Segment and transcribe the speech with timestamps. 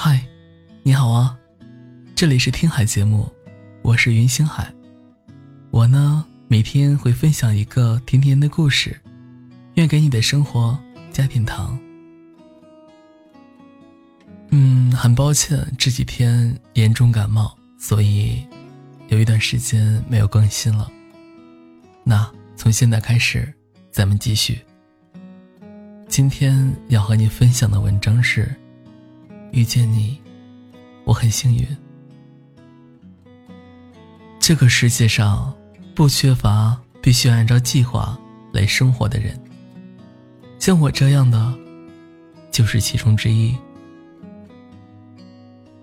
[0.00, 0.24] 嗨，
[0.84, 1.36] 你好啊，
[2.14, 3.28] 这里是听海节目，
[3.82, 4.72] 我是云星海。
[5.72, 8.96] 我呢，每天会分享一个甜甜的故事，
[9.74, 10.78] 愿给你的生活
[11.10, 11.76] 加点糖。
[14.50, 18.46] 嗯，很抱歉这几天严重感冒，所以
[19.08, 20.88] 有一段时间没有更新了。
[22.04, 22.24] 那
[22.54, 23.52] 从现在开始，
[23.90, 24.60] 咱们继续。
[26.06, 28.54] 今天要和你分享的文章是：
[29.52, 30.20] 遇见你，
[31.04, 31.66] 我很幸运。
[34.38, 35.54] 这个世界上
[35.94, 38.18] 不缺乏必须按照计划
[38.52, 39.38] 来生活的人，
[40.58, 41.54] 像我这样的，
[42.50, 43.54] 就是其中之一。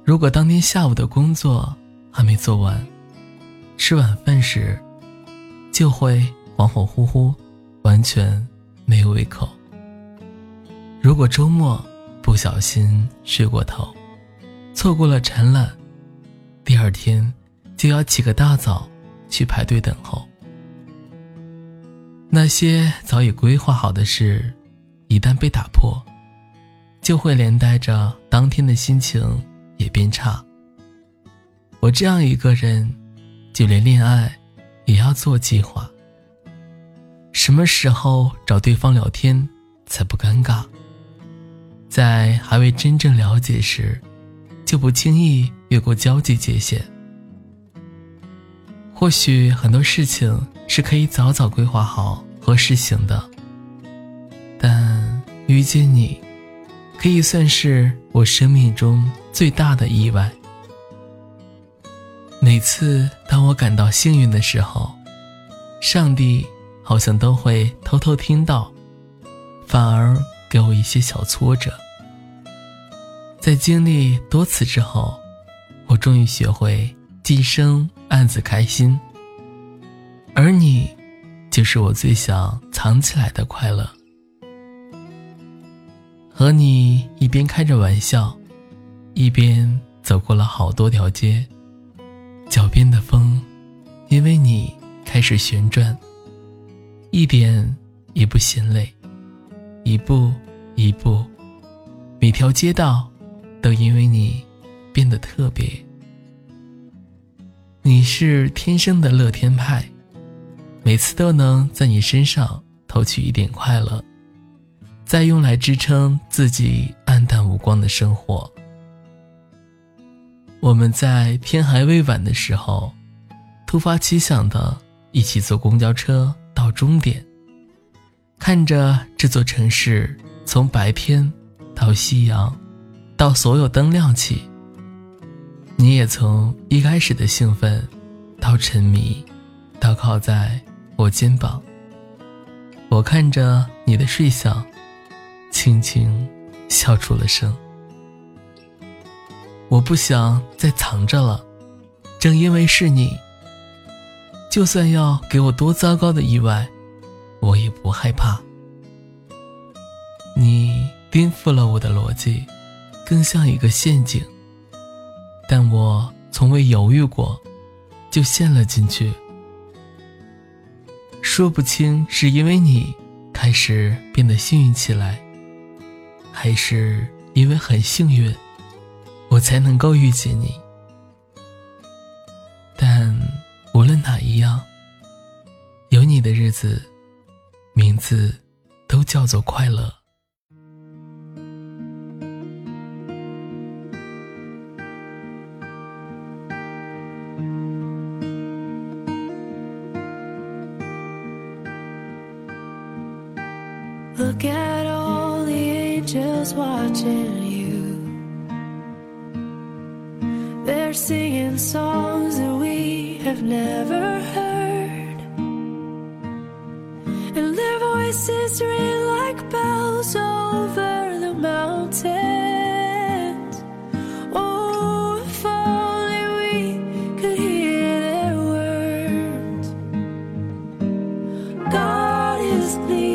[0.04, 1.76] 如果当天下午的工作
[2.12, 2.86] 还没做完，
[3.78, 4.80] 吃晚饭时
[5.72, 6.20] 就会
[6.56, 7.34] 恍恍惚惚，
[7.82, 8.48] 完全
[8.86, 9.50] 没有胃口。
[11.02, 11.84] 如果周末
[12.26, 13.96] 不小心睡过头，
[14.74, 15.70] 错过了展览，
[16.64, 17.32] 第二天
[17.78, 18.90] 就要起个大早
[19.30, 20.28] 去排队等候。
[22.28, 24.52] 那些早已规划好的事，
[25.08, 26.04] 一旦被打破，
[27.00, 29.24] 就会连带着当天的心情。
[29.78, 30.42] 也变差。
[31.82, 32.90] 我这样一个人，
[33.54, 34.34] 就连恋爱
[34.86, 35.86] 也要做计划。
[37.34, 39.48] 什么时候找对方聊天
[39.86, 40.64] 才不尴尬？
[41.96, 43.98] 在还未真正了解时，
[44.66, 46.86] 就不轻易越过交际界限。
[48.94, 53.24] 或许很多事情是可以早早规划好和实行的，
[54.60, 56.20] 但遇见你。
[56.98, 60.30] 可以算是我生命中最大的意外。
[62.42, 64.94] 每次当我感到幸运的时候，
[65.82, 66.46] 上帝
[66.84, 68.70] 好像都会偷偷听到，
[69.66, 70.22] 反而
[70.56, 71.70] 给我一些小挫折。
[73.42, 75.20] 在经历多次之后，
[75.86, 78.98] 我终于学会既生暗自开心，
[80.34, 80.90] 而你，
[81.52, 83.86] 就是我最想藏起来的快乐。
[86.34, 88.34] 和你一边开着玩笑，
[89.14, 91.46] 一边走过了好多条街。
[92.50, 93.44] 脚边的风，
[94.08, 94.74] 因为你
[95.04, 95.98] 开始旋转，
[97.12, 97.76] 一点
[98.14, 98.90] 也不嫌累。
[99.86, 100.34] 一步
[100.74, 101.24] 一步，
[102.20, 103.08] 每条街道
[103.62, 104.44] 都因为你
[104.92, 105.70] 变得特别。
[107.84, 109.88] 你是天生的乐天派，
[110.84, 114.04] 每次都能在你身上偷取一点快乐。
[115.06, 118.52] 再用来支撑自己暗淡无光的生活。
[120.62, 122.92] 我们在天还未晚的时候，
[123.68, 124.76] 突发奇想的
[125.12, 127.24] 一起坐公交车到终点，
[128.40, 131.32] 看着这座城市从白天
[131.74, 132.56] 到夕阳，
[133.18, 134.42] 到所有灯亮起。
[135.76, 137.88] 你也从一开始的兴奋，
[138.40, 139.26] 到沉迷，
[139.80, 140.62] 到靠在
[140.96, 141.62] 我肩膀。
[142.90, 144.66] 我看着你的睡相。
[145.52, 146.28] 轻轻
[146.68, 147.56] 笑出了声。
[149.70, 151.44] 我不想再藏着了，
[152.20, 153.18] 正因为是你，
[154.52, 156.68] 就算要给我多糟糕的意外，
[157.46, 158.42] 我也不害怕。
[160.36, 162.44] 你颠覆了我的逻辑，
[163.06, 164.26] 更像一个陷阱，
[165.48, 167.40] 但我从未犹豫过，
[168.10, 169.14] 就陷了进去。
[171.22, 172.94] 说不清是因为你
[173.32, 175.22] 开始变得幸运起来。
[176.38, 178.36] 还是因为很幸运，
[179.30, 180.54] 我才能够遇见你。
[182.76, 183.18] 但
[183.74, 184.62] 无论哪一样，
[185.90, 186.82] 有你的日子，
[187.95, 188.35] 名字
[188.87, 190.01] 都叫做快乐。
[204.17, 207.97] Look at all the angels watching you.
[210.67, 214.44] They're singing songs that we have never heard.
[218.06, 222.04] voices ring like bells over the mountains.
[224.32, 226.54] Oh, if only we
[227.20, 229.68] could hear their words.
[231.72, 233.15] God is the